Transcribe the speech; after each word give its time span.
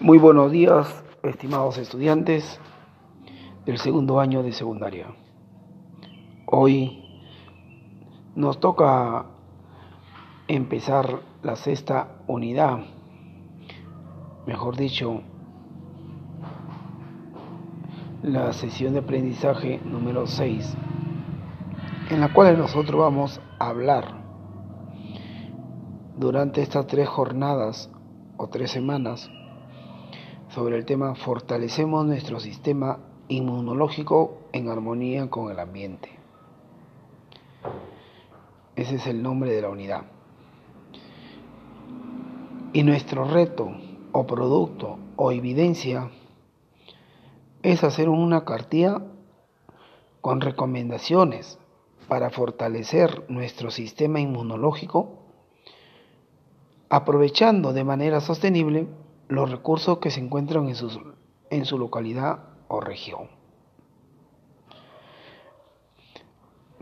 Muy 0.00 0.16
buenos 0.16 0.52
días, 0.52 1.02
estimados 1.24 1.76
estudiantes 1.76 2.60
del 3.66 3.78
segundo 3.78 4.20
año 4.20 4.44
de 4.44 4.52
secundaria. 4.52 5.08
Hoy 6.46 7.02
nos 8.36 8.60
toca 8.60 9.26
empezar 10.46 11.18
la 11.42 11.56
sexta 11.56 12.20
unidad, 12.28 12.78
mejor 14.46 14.76
dicho, 14.76 15.22
la 18.22 18.52
sesión 18.52 18.92
de 18.92 19.00
aprendizaje 19.00 19.80
número 19.84 20.28
6, 20.28 20.76
en 22.10 22.20
la 22.20 22.32
cual 22.32 22.56
nosotros 22.56 23.00
vamos 23.00 23.40
a 23.58 23.70
hablar 23.70 24.22
durante 26.16 26.62
estas 26.62 26.86
tres 26.86 27.08
jornadas 27.08 27.90
o 28.36 28.46
tres 28.46 28.70
semanas 28.70 29.28
sobre 30.58 30.76
el 30.76 30.84
tema 30.84 31.14
Fortalecemos 31.14 32.04
nuestro 32.04 32.40
sistema 32.40 32.98
inmunológico 33.28 34.38
en 34.50 34.68
armonía 34.68 35.30
con 35.30 35.52
el 35.52 35.60
ambiente. 35.60 36.10
Ese 38.74 38.96
es 38.96 39.06
el 39.06 39.22
nombre 39.22 39.52
de 39.52 39.62
la 39.62 39.68
unidad. 39.68 40.02
Y 42.72 42.82
nuestro 42.82 43.22
reto 43.22 43.70
o 44.10 44.26
producto 44.26 44.98
o 45.14 45.30
evidencia 45.30 46.10
es 47.62 47.84
hacer 47.84 48.08
una 48.08 48.44
cartilla 48.44 49.00
con 50.20 50.40
recomendaciones 50.40 51.60
para 52.08 52.30
fortalecer 52.30 53.26
nuestro 53.28 53.70
sistema 53.70 54.18
inmunológico, 54.18 55.20
aprovechando 56.88 57.72
de 57.72 57.84
manera 57.84 58.20
sostenible 58.20 58.88
los 59.28 59.50
recursos 59.50 59.98
que 59.98 60.10
se 60.10 60.20
encuentran 60.20 60.68
en 60.68 60.74
su, 60.74 61.14
en 61.50 61.64
su 61.64 61.78
localidad 61.78 62.40
o 62.68 62.80
región. 62.80 63.28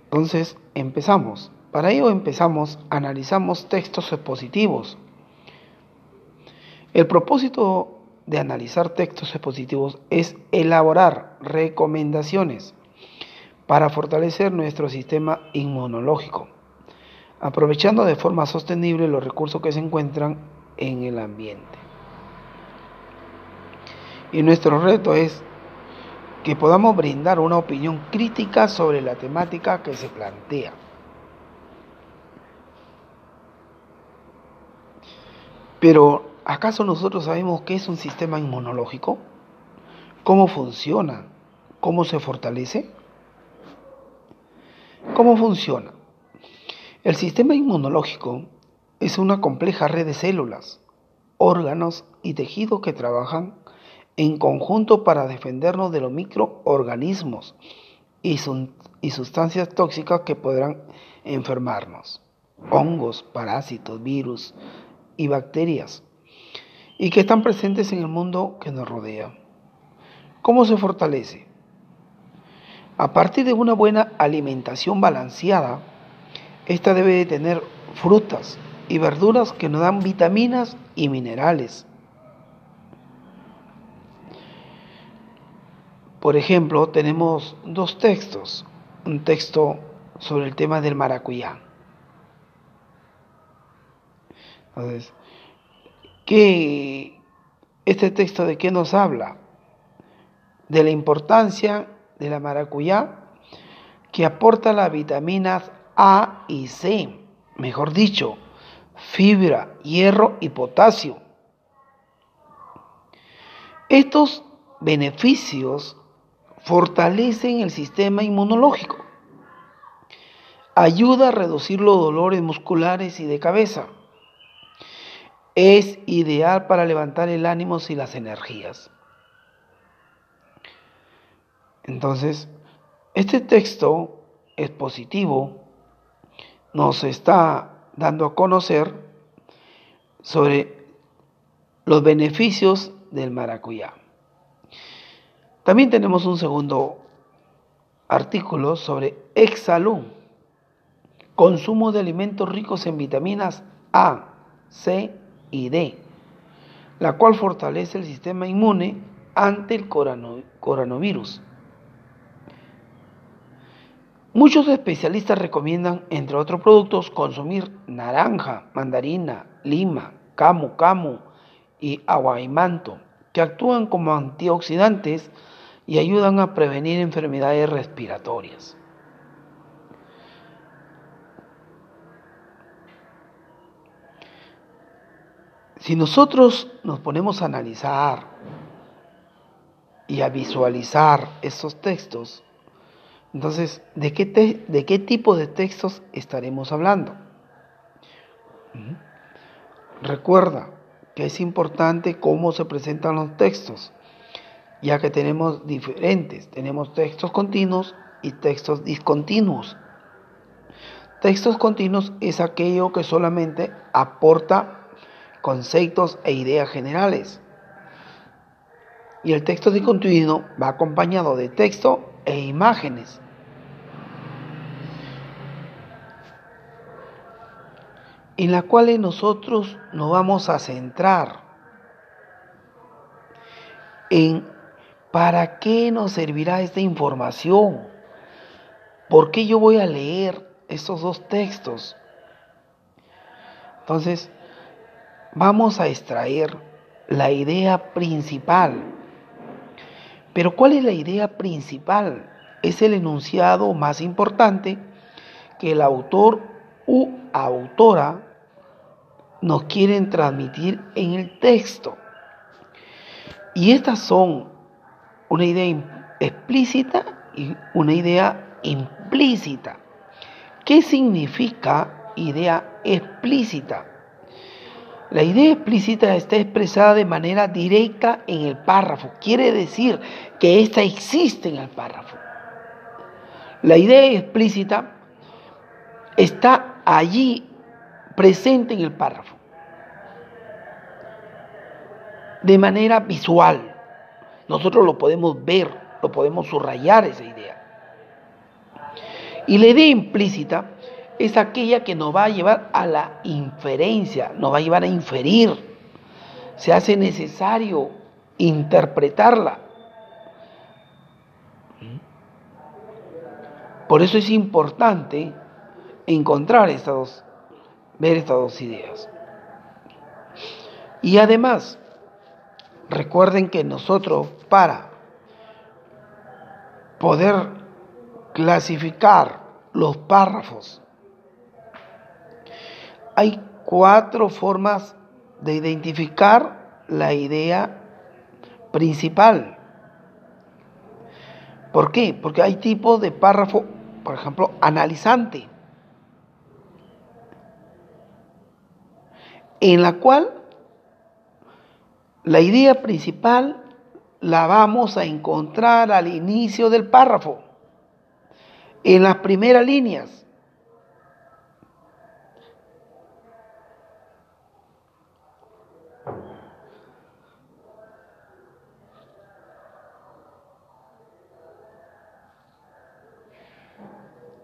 Entonces, 0.04 0.56
empezamos. 0.74 1.50
Para 1.72 1.90
ello 1.90 2.08
empezamos, 2.10 2.78
analizamos 2.88 3.68
textos 3.68 4.12
expositivos. 4.12 4.96
El 6.94 7.06
propósito 7.06 7.98
de 8.26 8.38
analizar 8.38 8.90
textos 8.90 9.34
expositivos 9.34 9.98
es 10.10 10.36
elaborar 10.52 11.36
recomendaciones 11.42 12.74
para 13.66 13.90
fortalecer 13.90 14.52
nuestro 14.52 14.88
sistema 14.88 15.40
inmunológico, 15.52 16.48
aprovechando 17.40 18.04
de 18.04 18.16
forma 18.16 18.46
sostenible 18.46 19.08
los 19.08 19.22
recursos 19.22 19.60
que 19.60 19.72
se 19.72 19.80
encuentran 19.80 20.38
en 20.76 21.02
el 21.02 21.18
ambiente. 21.18 21.85
Y 24.32 24.42
nuestro 24.42 24.80
reto 24.80 25.14
es 25.14 25.42
que 26.42 26.56
podamos 26.56 26.94
brindar 26.94 27.40
una 27.40 27.58
opinión 27.58 28.00
crítica 28.10 28.68
sobre 28.68 29.00
la 29.00 29.16
temática 29.16 29.82
que 29.82 29.94
se 29.94 30.08
plantea. 30.08 30.72
Pero, 35.80 36.30
¿acaso 36.44 36.84
nosotros 36.84 37.24
sabemos 37.24 37.62
qué 37.62 37.74
es 37.74 37.88
un 37.88 37.96
sistema 37.96 38.38
inmunológico? 38.38 39.18
¿Cómo 40.24 40.48
funciona? 40.48 41.26
¿Cómo 41.80 42.04
se 42.04 42.18
fortalece? 42.18 42.90
¿Cómo 45.14 45.36
funciona? 45.36 45.92
El 47.04 47.14
sistema 47.14 47.54
inmunológico 47.54 48.46
es 48.98 49.18
una 49.18 49.40
compleja 49.40 49.86
red 49.88 50.06
de 50.06 50.14
células, 50.14 50.80
órganos 51.38 52.04
y 52.22 52.34
tejidos 52.34 52.80
que 52.80 52.92
trabajan 52.92 53.54
en 54.16 54.38
conjunto 54.38 55.04
para 55.04 55.26
defendernos 55.26 55.92
de 55.92 56.00
los 56.00 56.10
microorganismos 56.10 57.54
y, 58.22 58.38
sustancias 59.10 59.68
tóxicas 59.68 60.22
que 60.22 60.34
podrán 60.34 60.82
enfermarnos, 61.24 62.22
hongos, 62.70 63.22
parásitos, 63.22 64.02
virus 64.02 64.54
y 65.16 65.28
bacterias, 65.28 66.02
y 66.98 67.10
que 67.10 67.20
están 67.20 67.42
presentes 67.42 67.92
en 67.92 67.98
el 67.98 68.08
mundo 68.08 68.58
que 68.60 68.72
nos 68.72 68.88
rodea. 68.88 69.38
¿Cómo 70.40 70.64
se 70.64 70.76
fortalece? 70.76 71.46
A 72.96 73.12
partir 73.12 73.44
de 73.44 73.52
una 73.52 73.74
buena 73.74 74.12
alimentación 74.16 75.00
balanceada, 75.02 75.80
esta 76.64 76.94
debe 76.94 77.12
de 77.12 77.26
tener 77.26 77.62
frutas 77.94 78.58
y 78.88 78.96
verduras 78.96 79.52
que 79.52 79.68
nos 79.68 79.82
dan 79.82 80.00
vitaminas 80.00 80.76
y 80.94 81.10
minerales 81.10 81.86
Por 86.26 86.34
ejemplo, 86.34 86.88
tenemos 86.88 87.54
dos 87.64 87.98
textos. 87.98 88.66
Un 89.04 89.22
texto 89.22 89.78
sobre 90.18 90.46
el 90.46 90.56
tema 90.56 90.80
del 90.80 90.96
maracuyá. 90.96 91.60
Entonces, 94.74 95.12
¿qué, 96.24 97.20
¿este 97.84 98.10
texto 98.10 98.44
de 98.44 98.58
qué 98.58 98.72
nos 98.72 98.92
habla? 98.92 99.36
De 100.68 100.82
la 100.82 100.90
importancia 100.90 101.86
de 102.18 102.28
la 102.28 102.40
maracuyá 102.40 103.20
que 104.10 104.24
aporta 104.24 104.72
las 104.72 104.90
vitaminas 104.90 105.70
A 105.94 106.44
y 106.48 106.66
C, 106.66 107.20
mejor 107.54 107.92
dicho, 107.92 108.36
fibra, 108.96 109.76
hierro 109.84 110.38
y 110.40 110.48
potasio. 110.48 111.18
Estos 113.88 114.42
beneficios 114.80 115.96
fortalecen 116.66 117.60
el 117.60 117.70
sistema 117.70 118.24
inmunológico, 118.24 118.96
ayuda 120.74 121.28
a 121.28 121.30
reducir 121.30 121.80
los 121.80 121.96
dolores 121.96 122.42
musculares 122.42 123.20
y 123.20 123.24
de 123.24 123.38
cabeza, 123.38 123.86
es 125.54 126.00
ideal 126.06 126.66
para 126.66 126.84
levantar 126.84 127.28
el 127.28 127.46
ánimo 127.46 127.78
y 127.88 127.94
las 127.94 128.16
energías. 128.16 128.90
Entonces, 131.84 132.48
este 133.14 133.40
texto 133.40 134.24
expositivo 134.56 135.62
nos 136.74 137.04
está 137.04 137.76
dando 137.94 138.26
a 138.26 138.34
conocer 138.34 138.92
sobre 140.20 140.84
los 141.84 142.02
beneficios 142.02 142.90
del 143.12 143.30
maracuyá. 143.30 143.94
También 145.66 145.90
tenemos 145.90 146.24
un 146.26 146.38
segundo 146.38 146.98
artículo 148.06 148.76
sobre 148.76 149.18
Exalum, 149.34 150.04
consumo 151.34 151.90
de 151.90 151.98
alimentos 151.98 152.48
ricos 152.48 152.86
en 152.86 152.96
vitaminas 152.96 153.64
A, 153.92 154.26
C 154.68 155.12
y 155.50 155.68
D, 155.68 155.98
la 157.00 157.14
cual 157.18 157.34
fortalece 157.34 157.98
el 157.98 158.04
sistema 158.04 158.46
inmune 158.46 159.02
ante 159.34 159.74
el 159.74 159.88
coronavirus. 159.88 161.42
Muchos 164.34 164.68
especialistas 164.68 165.36
recomiendan, 165.36 166.04
entre 166.10 166.36
otros 166.36 166.60
productos, 166.60 167.10
consumir 167.10 167.76
naranja, 167.88 168.66
mandarina, 168.72 169.46
lima, 169.64 170.12
camu 170.36 170.76
camu 170.76 171.18
y 171.80 172.02
aguaimanto, 172.06 173.00
que 173.36 173.42
actúan 173.42 173.84
como 173.84 174.14
antioxidantes 174.14 175.30
y 175.86 175.98
ayudan 175.98 176.40
a 176.40 176.54
prevenir 176.54 177.00
enfermedades 177.00 177.68
respiratorias. 177.68 178.78
Si 185.80 185.96
nosotros 185.96 186.72
nos 186.82 187.00
ponemos 187.00 187.42
a 187.42 187.44
analizar 187.44 188.26
y 190.06 190.22
a 190.22 190.30
visualizar 190.30 191.28
estos 191.42 191.78
textos, 191.82 192.42
entonces, 193.34 193.82
¿de 193.96 194.14
qué, 194.14 194.64
de 194.66 194.86
qué 194.86 194.98
tipo 194.98 195.36
de 195.36 195.46
textos 195.46 196.02
estaremos 196.14 196.72
hablando? 196.72 197.14
Recuerda 200.00 200.75
que 201.16 201.26
es 201.26 201.40
importante 201.40 202.20
cómo 202.20 202.52
se 202.52 202.64
presentan 202.64 203.16
los 203.16 203.36
textos 203.36 203.92
ya 204.82 204.98
que 204.98 205.10
tenemos 205.10 205.66
diferentes, 205.66 206.48
tenemos 206.50 206.92
textos 206.94 207.32
continuos 207.32 207.94
y 208.22 208.32
textos 208.32 208.84
discontinuos. 208.84 209.76
Textos 211.20 211.56
continuos 211.56 212.12
es 212.20 212.40
aquello 212.40 212.92
que 212.92 213.02
solamente 213.02 213.72
aporta 213.92 214.88
conceptos 215.40 216.18
e 216.24 216.32
ideas 216.32 216.68
generales. 216.68 217.40
Y 219.24 219.32
el 219.32 219.44
texto 219.44 219.70
discontinuo 219.70 220.44
va 220.62 220.68
acompañado 220.68 221.36
de 221.36 221.48
texto 221.48 222.12
e 222.26 222.38
imágenes. 222.38 223.20
En 228.36 228.52
las 228.52 228.64
cuales 228.64 228.98
nosotros 228.98 229.78
nos 229.92 230.10
vamos 230.10 230.48
a 230.48 230.58
centrar 230.58 231.40
en 234.10 234.46
para 235.10 235.58
qué 235.58 235.90
nos 235.90 236.12
servirá 236.12 236.60
esta 236.60 236.80
información. 236.80 237.88
¿Por 239.08 239.30
qué 239.30 239.46
yo 239.46 239.58
voy 239.58 239.78
a 239.78 239.86
leer 239.86 240.46
estos 240.68 241.00
dos 241.00 241.26
textos? 241.28 241.96
Entonces, 243.80 244.30
vamos 245.32 245.80
a 245.80 245.86
extraer 245.86 246.58
la 247.08 247.30
idea 247.30 247.94
principal. 247.94 248.82
Pero 250.34 250.54
¿cuál 250.54 250.72
es 250.72 250.84
la 250.84 250.92
idea 250.92 251.38
principal? 251.38 252.28
Es 252.62 252.82
el 252.82 252.92
enunciado 252.92 253.72
más 253.72 254.02
importante 254.02 254.76
que 255.58 255.72
el 255.72 255.80
autor 255.80 256.42
u 256.86 257.08
autora 257.32 258.25
nos 259.42 259.64
quieren 259.64 260.10
transmitir 260.10 260.80
en 260.94 261.14
el 261.14 261.38
texto. 261.38 261.96
Y 263.54 263.72
estas 263.72 263.98
son 264.00 264.48
una 265.28 265.44
idea 265.44 266.16
explícita 266.20 267.30
y 267.34 267.54
una 267.74 267.92
idea 267.92 268.58
implícita. 268.62 269.78
¿Qué 270.64 270.82
significa 270.82 272.12
idea 272.16 272.80
explícita? 272.84 273.86
La 275.10 275.22
idea 275.22 275.52
explícita 275.52 276.16
está 276.16 276.36
expresada 276.36 276.94
de 276.94 277.04
manera 277.04 277.46
directa 277.46 278.24
en 278.26 278.42
el 278.42 278.58
párrafo. 278.58 279.12
Quiere 279.20 279.52
decir 279.52 280.00
que 280.40 280.60
ésta 280.60 280.82
existe 280.82 281.48
en 281.48 281.56
el 281.56 281.68
párrafo. 281.68 282.16
La 283.62 283.76
idea 283.76 284.18
explícita 284.18 284.96
está 286.16 286.82
allí 286.84 287.48
presente 288.16 288.74
en 288.74 288.80
el 288.80 288.92
párrafo. 288.92 289.36
De 292.42 292.58
manera 292.58 293.00
visual. 293.00 293.74
Nosotros 294.48 294.84
lo 294.84 294.96
podemos 294.98 295.44
ver, 295.44 295.70
lo 296.02 296.10
podemos 296.10 296.46
subrayar 296.46 297.04
esa 297.04 297.24
idea. 297.24 297.62
Y 299.46 299.58
la 299.58 299.66
idea 299.66 299.86
implícita 299.86 300.70
es 301.18 301.36
aquella 301.36 301.84
que 301.84 301.94
nos 301.94 302.14
va 302.14 302.24
a 302.24 302.28
llevar 302.28 302.70
a 302.72 302.86
la 302.86 303.20
inferencia, 303.24 304.32
nos 304.36 304.52
va 304.52 304.58
a 304.58 304.60
llevar 304.60 304.82
a 304.82 304.86
inferir. 304.86 305.76
Se 306.56 306.72
hace 306.72 306.96
necesario 306.96 307.90
interpretarla. 308.38 309.58
Por 313.88 314.02
eso 314.02 314.18
es 314.18 314.30
importante 314.30 315.32
encontrar 316.06 316.68
estas 316.70 316.94
dos, 316.94 317.24
ver 317.98 318.16
estas 318.16 318.36
dos 318.36 318.60
ideas. 318.60 319.08
Y 321.02 321.18
además, 321.18 321.78
recuerden 322.88 323.48
que 323.48 323.64
nosotros 323.64 324.28
para 324.48 324.90
poder 326.98 327.50
clasificar 328.32 329.40
los 329.72 329.96
párrafos 329.96 330.82
hay 333.14 333.42
cuatro 333.64 334.28
formas 334.28 334.94
de 335.40 335.54
identificar 335.54 336.82
la 336.88 337.14
idea 337.14 337.82
principal. 338.72 339.58
¿Por 341.72 341.92
qué? 341.92 342.14
Porque 342.14 342.42
hay 342.42 342.56
tipos 342.56 343.00
de 343.00 343.12
párrafo, 343.12 343.64
por 344.04 344.14
ejemplo, 344.14 344.52
analizante, 344.60 345.48
en 349.60 349.82
la 349.82 349.94
cual 349.94 350.30
la 352.24 352.40
idea 352.40 352.82
principal 352.82 353.62
la 354.20 354.46
vamos 354.46 354.96
a 354.96 355.04
encontrar 355.04 355.92
al 355.92 356.08
inicio 356.08 356.70
del 356.70 356.88
párrafo, 356.88 357.40
en 358.82 359.02
las 359.02 359.16
primeras 359.16 359.64
líneas. 359.64 360.26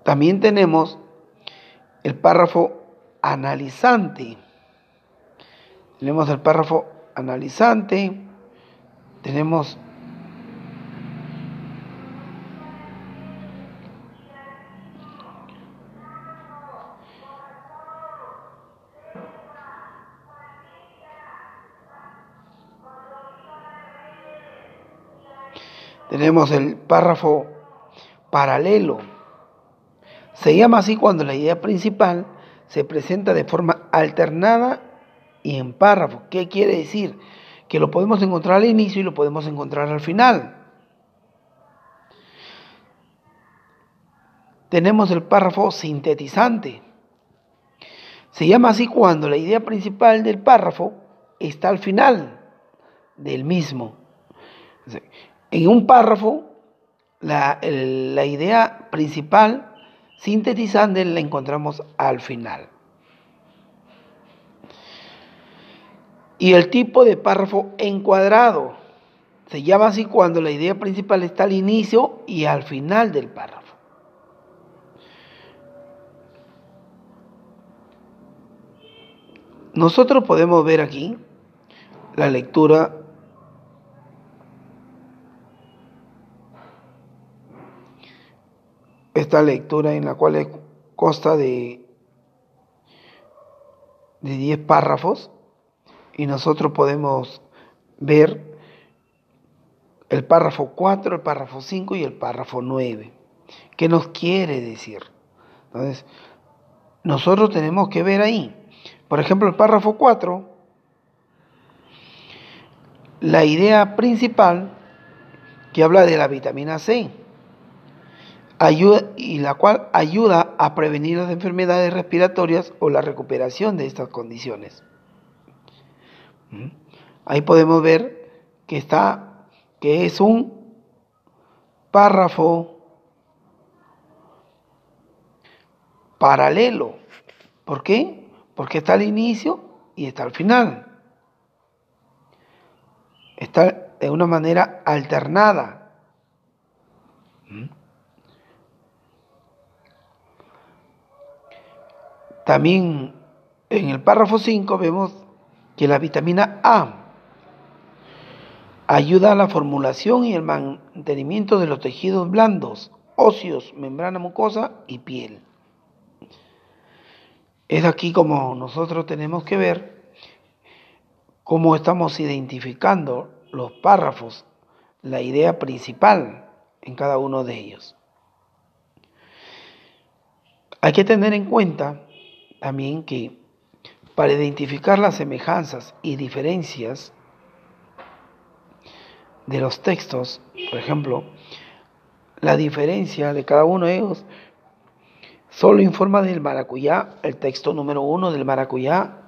También 0.03 0.41
tenemos 0.41 0.99
el 2.03 2.17
párrafo 2.17 2.83
analizante. 3.23 4.37
Tenemos 6.03 6.29
el 6.31 6.41
párrafo 6.41 6.85
analizante. 7.15 8.13
Tenemos 9.23 9.79
tenemos 26.11 26.51
el 26.51 26.75
párrafo 26.75 27.47
paralelo. 28.33 28.99
Se 30.33 30.57
llama 30.57 30.79
así 30.79 30.97
cuando 30.97 31.23
la 31.23 31.37
idea 31.37 31.61
principal 31.61 32.27
se 32.67 32.83
presenta 32.83 33.35
de 33.35 33.45
forma 33.45 33.83
alternada 33.93 34.81
y 35.43 35.57
en 35.57 35.73
párrafo. 35.73 36.23
¿Qué 36.31 36.49
quiere 36.49 36.77
decir? 36.77 37.19
Que 37.69 37.81
lo 37.81 37.91
podemos 37.91 38.23
encontrar 38.23 38.59
al 38.59 38.65
inicio 38.65 39.01
y 39.01 39.05
lo 39.05 39.15
podemos 39.15 39.47
encontrar 39.47 39.89
al 39.89 40.01
final. 40.01 40.57
Tenemos 44.69 45.11
el 45.11 45.23
párrafo 45.23 45.71
sintetizante. 45.71 46.83
Se 48.31 48.47
llama 48.47 48.71
así 48.71 48.87
cuando 48.87 49.29
la 49.29 49.37
idea 49.37 49.61
principal 49.61 50.23
del 50.23 50.39
párrafo 50.39 50.95
está 51.39 51.69
al 51.69 51.79
final 51.79 52.41
del 53.17 53.45
mismo. 53.45 53.97
En 55.51 55.69
un 55.69 55.87
párrafo, 55.87 56.45
la, 57.21 57.59
la 57.63 58.25
idea 58.25 58.89
principal 58.91 59.73
Sintetizando 60.23 61.03
la 61.05 61.19
encontramos 61.19 61.83
al 61.99 62.21
final. 62.21 62.69
Y 66.43 66.55
el 66.55 66.71
tipo 66.71 67.05
de 67.05 67.17
párrafo 67.17 67.71
encuadrado 67.79 68.73
se 69.47 69.63
llama 69.63 69.87
así 69.87 70.07
cuando 70.07 70.41
la 70.41 70.51
idea 70.51 70.77
principal 70.77 71.23
está 71.23 71.45
al 71.45 71.53
inicio 71.53 72.25
y 72.27 72.47
al 72.47 72.65
final 72.65 73.13
del 73.13 73.29
párrafo. 73.29 73.77
Nosotros 79.75 80.25
podemos 80.25 80.65
ver 80.65 80.81
aquí 80.81 81.17
la 82.17 82.29
lectura 82.29 82.97
esta 89.15 89.43
lectura 89.43 89.95
en 89.95 90.07
la 90.07 90.17
cual 90.17 90.61
consta 90.97 91.37
de, 91.37 91.87
de 94.23 94.37
10 94.37 94.59
párrafos 94.67 95.31
y 96.17 96.27
nosotros 96.27 96.73
podemos 96.73 97.43
ver 97.99 98.53
el 100.09 100.25
párrafo 100.25 100.73
4, 100.75 101.17
el 101.17 101.21
párrafo 101.23 101.61
5 101.61 101.97
y 101.97 102.05
el 102.05 102.13
párrafo 102.13 102.61
9. 102.61 103.13
¿Qué 103.77 103.89
nos 103.89 104.09
quiere 104.09 104.61
decir? 104.61 105.03
Entonces, 105.67 106.05
nosotros 107.03 107.51
tenemos 107.51 107.89
que 107.89 108.03
ver 108.03 108.21
ahí. 108.21 108.55
Por 109.09 109.21
ejemplo, 109.21 109.49
el 109.49 109.55
párrafo 109.55 109.97
4, 109.97 110.49
la 113.21 113.45
idea 113.45 113.97
principal 113.97 114.77
que 115.73 115.83
habla 115.83 116.05
de 116.05 116.19
la 116.19 116.29
vitamina 116.29 116.79
C 116.79 117.11
ayuda, 118.59 119.13
y 119.17 119.39
la 119.39 119.55
cual 119.55 119.89
ayuda 119.93 120.55
a 120.59 120.75
prevenir 120.75 121.19
las 121.19 121.31
enfermedades 121.31 121.93
respiratorias 121.93 122.73
o 122.79 122.91
la 122.91 123.01
recuperación 123.01 123.77
de 123.77 123.87
estas 123.87 124.09
condiciones. 124.09 124.83
Ahí 127.25 127.41
podemos 127.43 127.83
ver 127.83 128.31
que 128.67 128.77
está, 128.77 129.47
que 129.81 130.07
es 130.07 130.21
un 130.21 130.63
párrafo 131.91 132.79
paralelo. 136.19 136.97
¿Por 137.65 137.83
qué? 137.83 138.29
Porque 138.55 138.79
está 138.79 138.95
al 138.95 139.03
inicio 139.03 139.61
y 139.97 140.07
está 140.07 140.23
al 140.25 140.33
final. 140.33 141.01
Está 143.37 143.89
de 143.99 144.11
una 144.11 144.27
manera 144.27 144.83
alternada. 144.85 145.91
También 152.45 153.15
en 153.71 153.89
el 153.89 154.03
párrafo 154.03 154.39
5 154.39 154.79
vemos 154.79 155.22
que 155.83 155.89
la 155.89 155.99
vitamina 155.99 156.61
A 156.63 156.95
Ayuda 158.87 159.33
a 159.33 159.35
la 159.35 159.49
formulación 159.49 160.25
y 160.25 160.33
el 160.33 160.43
mantenimiento 160.43 161.59
de 161.59 161.67
los 161.67 161.81
tejidos 161.81 162.31
blandos, 162.31 162.93
óseos, 163.17 163.75
membrana 163.75 164.21
mucosa 164.21 164.75
y 164.87 165.01
piel. 165.01 165.41
Es 167.67 167.85
aquí 167.85 168.13
como 168.13 168.55
nosotros 168.55 169.07
tenemos 169.07 169.43
que 169.43 169.57
ver 169.57 170.05
cómo 171.43 171.75
estamos 171.75 172.21
identificando 172.21 173.35
los 173.51 173.73
párrafos, 173.73 174.45
la 175.03 175.21
idea 175.21 175.59
principal 175.59 176.49
en 176.81 176.95
cada 176.95 177.19
uno 177.19 177.43
de 177.43 177.59
ellos. 177.59 177.97
Hay 180.81 180.93
que 180.93 181.03
tener 181.03 181.33
en 181.33 181.47
cuenta 181.47 182.07
también 182.61 183.03
que 183.03 183.42
para 184.15 184.33
identificar 184.33 184.99
las 184.99 185.17
semejanzas 185.17 185.95
y 186.03 186.17
diferencias 186.17 187.13
de 189.47 189.61
los 189.61 189.83
textos, 189.83 190.41
por 190.71 190.79
ejemplo, 190.79 191.25
la 192.41 192.57
diferencia 192.57 193.33
de 193.33 193.45
cada 193.45 193.65
uno 193.65 193.87
de 193.87 193.97
ellos 193.97 194.25
solo 195.51 195.83
informa 195.83 196.23
del 196.23 196.41
maracuyá, 196.41 197.17
el 197.23 197.37
texto 197.37 197.75
número 197.75 198.03
uno 198.03 198.33
del 198.33 198.45
maracuyá 198.45 199.19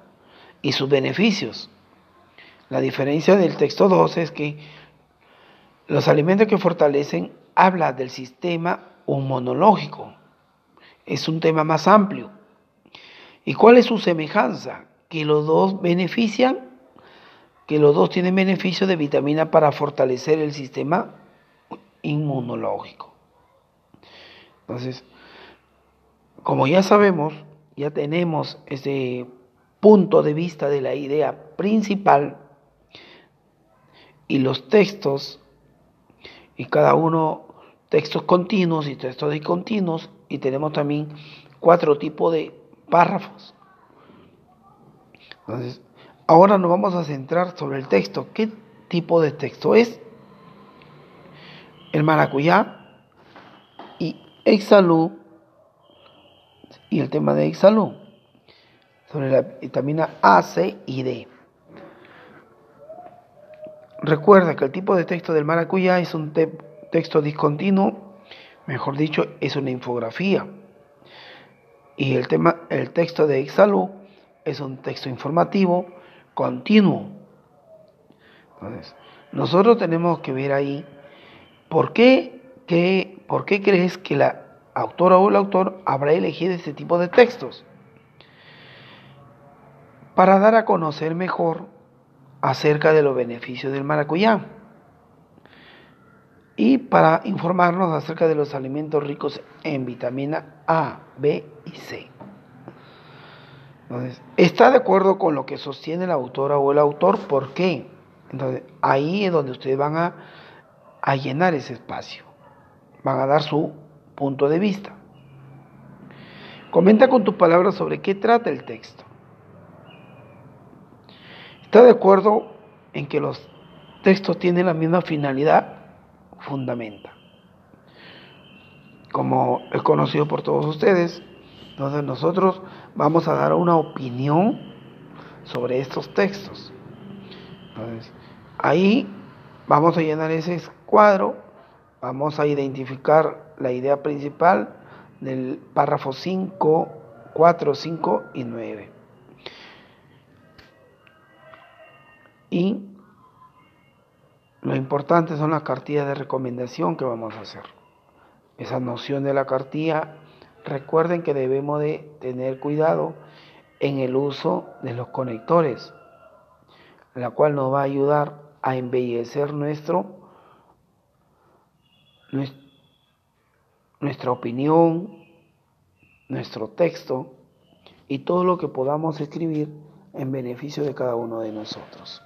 y 0.61 0.71
sus 0.73 0.89
beneficios. 0.89 1.69
La 2.69 2.81
diferencia 2.81 3.35
del 3.35 3.57
texto 3.57 3.87
2 3.87 4.17
es 4.17 4.31
que 4.31 4.57
los 5.87 6.07
alimentos 6.07 6.47
que 6.47 6.57
fortalecen 6.57 7.31
habla 7.53 7.93
del 7.93 8.09
sistema 8.09 8.95
inmunológico. 9.07 10.13
Es 11.05 11.27
un 11.29 11.39
tema 11.39 11.63
más 11.63 11.87
amplio. 11.87 12.31
¿Y 13.45 13.53
cuál 13.53 13.77
es 13.77 13.85
su 13.85 13.99
semejanza? 13.99 14.85
Que 15.07 15.23
los 15.23 15.45
dos 15.45 15.79
benefician, 15.81 16.71
que 17.67 17.79
los 17.79 17.95
dos 17.95 18.09
tienen 18.09 18.35
beneficio 18.35 18.87
de 18.87 18.95
vitamina 18.95 19.51
para 19.51 19.71
fortalecer 19.71 20.39
el 20.39 20.51
sistema 20.51 21.15
inmunológico. 22.01 23.13
Entonces, 24.61 25.03
como 26.41 26.65
ya 26.65 26.81
sabemos, 26.81 27.33
ya 27.75 27.91
tenemos 27.91 28.57
ese 28.65 29.27
punto 29.79 30.23
de 30.23 30.33
vista 30.33 30.67
de 30.67 30.81
la 30.81 30.95
idea 30.95 31.55
principal 31.55 32.37
y 34.27 34.39
los 34.39 34.67
textos, 34.69 35.39
y 36.57 36.65
cada 36.65 36.95
uno 36.95 37.43
textos 37.89 38.23
continuos 38.23 38.87
y 38.87 38.95
textos 38.95 39.31
discontinuos, 39.31 40.09
y 40.29 40.39
tenemos 40.39 40.73
también 40.73 41.09
cuatro 41.59 41.99
tipos 41.99 42.33
de 42.33 42.64
párrafos. 42.95 43.53
Entonces, 45.41 45.81
ahora 46.27 46.57
nos 46.57 46.71
vamos 46.71 46.95
a 46.95 47.03
centrar 47.03 47.57
sobre 47.57 47.77
el 47.77 47.89
texto. 47.89 48.27
¿Qué 48.33 48.49
tipo 48.87 49.21
de 49.21 49.31
texto 49.31 49.75
es? 49.75 49.99
El 51.91 52.03
maracuyá 52.03 52.85
y 53.99 54.15
exalú 54.45 55.19
y 56.89 57.01
el 57.01 57.09
tema 57.09 57.33
de 57.33 57.47
exalú 57.47 57.97
sobre 59.11 59.29
la 59.29 59.41
vitamina 59.41 60.11
A, 60.21 60.41
C 60.41 60.77
y 60.85 61.03
D. 61.03 61.27
Recuerda 64.03 64.55
que 64.55 64.63
el 64.63 64.71
tipo 64.71 64.95
de 64.95 65.03
texto 65.03 65.33
del 65.33 65.43
maracuyá 65.43 65.99
es 65.99 66.13
un 66.13 66.31
texto 66.93 67.21
discontinuo, 67.21 68.15
mejor 68.67 68.95
dicho, 68.95 69.25
es 69.41 69.57
una 69.57 69.71
infografía. 69.71 70.47
Y 71.97 72.15
el, 72.15 72.27
tema, 72.27 72.57
el 72.69 72.91
texto 72.91 73.27
de 73.27 73.39
Exalú 73.39 73.91
es 74.43 74.59
un 74.59 74.77
texto 74.77 75.09
informativo 75.09 75.87
continuo. 76.33 77.09
Entonces, 78.55 78.95
nosotros 79.31 79.77
tenemos 79.77 80.19
que 80.19 80.33
ver 80.33 80.51
ahí 80.51 80.85
por 81.69 81.93
qué, 81.93 82.41
qué, 82.67 83.23
por 83.27 83.45
qué 83.45 83.61
crees 83.61 83.97
que 83.97 84.15
la 84.15 84.41
autora 84.73 85.17
o 85.17 85.29
el 85.29 85.35
autor 85.35 85.81
habrá 85.85 86.13
elegido 86.13 86.53
este 86.53 86.73
tipo 86.73 86.99
de 86.99 87.07
textos. 87.07 87.65
Para 90.15 90.39
dar 90.39 90.55
a 90.55 90.65
conocer 90.65 91.15
mejor 91.15 91.67
acerca 92.41 92.93
de 92.93 93.01
los 93.01 93.15
beneficios 93.15 93.73
del 93.73 93.83
maracuyá 93.83 94.45
y 96.57 96.77
para 96.77 97.21
informarnos 97.25 97.91
acerca 97.91 98.27
de 98.27 98.35
los 98.35 98.55
alimentos 98.55 99.03
ricos 99.03 99.41
en 99.63 99.85
vitamina 99.85 100.61
A, 100.67 100.99
B 101.17 101.45
y 101.65 101.71
C. 101.71 102.09
Entonces, 103.83 104.21
está 104.37 104.71
de 104.71 104.77
acuerdo 104.77 105.17
con 105.17 105.35
lo 105.35 105.45
que 105.45 105.57
sostiene 105.57 106.07
la 106.07 106.13
autora 106.15 106.57
o 106.57 106.71
el 106.71 106.79
autor, 106.79 107.19
¿por 107.27 107.53
qué? 107.53 107.87
Entonces, 108.31 108.63
ahí 108.81 109.25
es 109.25 109.31
donde 109.31 109.51
ustedes 109.51 109.77
van 109.77 109.97
a, 109.97 110.15
a 111.01 111.15
llenar 111.15 111.53
ese 111.53 111.73
espacio, 111.73 112.23
van 113.03 113.19
a 113.19 113.25
dar 113.25 113.43
su 113.43 113.73
punto 114.15 114.49
de 114.49 114.59
vista. 114.59 114.95
Comenta 116.71 117.09
con 117.09 117.23
tus 117.23 117.35
palabras 117.35 117.75
sobre 117.75 118.01
qué 118.01 118.15
trata 118.15 118.49
el 118.49 118.65
texto. 118.65 119.03
¿Está 121.63 121.83
de 121.83 121.91
acuerdo 121.91 122.53
en 122.93 123.07
que 123.07 123.19
los 123.19 123.47
textos 124.03 124.39
tienen 124.39 124.65
la 124.65 124.73
misma 124.73 125.01
finalidad? 125.01 125.74
Fundamenta. 126.39 127.11
Como 129.11 129.61
es 129.71 129.81
conocido 129.81 130.27
por 130.27 130.41
todos 130.41 130.65
ustedes, 130.65 131.21
entonces 131.71 132.03
nosotros 132.03 132.61
vamos 132.95 133.27
a 133.27 133.33
dar 133.33 133.53
una 133.53 133.75
opinión 133.75 134.59
sobre 135.43 135.79
estos 135.79 136.13
textos. 136.13 136.73
Ahí 138.57 139.07
vamos 139.67 139.97
a 139.97 140.01
llenar 140.01 140.31
ese 140.31 140.61
cuadro, 140.85 141.35
vamos 142.01 142.39
a 142.39 142.47
identificar 142.47 143.53
la 143.59 143.71
idea 143.71 144.01
principal 144.01 144.75
del 145.21 145.59
párrafo 145.73 146.13
5, 146.13 146.89
4, 147.33 147.75
5 147.75 148.23
y 148.33 148.43
9. 148.43 148.89
Y 152.49 152.94
lo 154.65 154.75
importante 154.75 155.37
son 155.37 155.51
las 155.51 155.61
cartillas 155.61 156.07
de 156.07 156.15
recomendación 156.15 156.97
que 156.97 157.05
vamos 157.05 157.35
a 157.35 157.41
hacer. 157.41 157.61
Esa 158.57 158.79
noción 158.79 159.23
de 159.23 159.31
la 159.31 159.45
cartilla, 159.45 160.17
recuerden 160.63 161.21
que 161.21 161.35
debemos 161.35 161.79
de 161.79 161.99
tener 162.19 162.59
cuidado 162.59 163.13
en 163.79 163.99
el 163.99 164.15
uso 164.15 164.67
de 164.81 164.93
los 164.93 165.09
conectores, 165.09 165.93
la 167.13 167.29
cual 167.29 167.53
nos 167.53 167.71
va 167.71 167.81
a 167.81 167.83
ayudar 167.83 168.41
a 168.63 168.75
embellecer 168.75 169.53
nuestro, 169.53 170.31
nuestra 173.99 174.31
opinión, 174.31 175.25
nuestro 176.27 176.69
texto 176.69 177.33
y 178.07 178.19
todo 178.19 178.43
lo 178.43 178.57
que 178.57 178.67
podamos 178.67 179.21
escribir 179.21 179.69
en 180.13 180.31
beneficio 180.31 180.83
de 180.83 180.95
cada 180.95 181.13
uno 181.13 181.41
de 181.41 181.51
nosotros. 181.51 182.24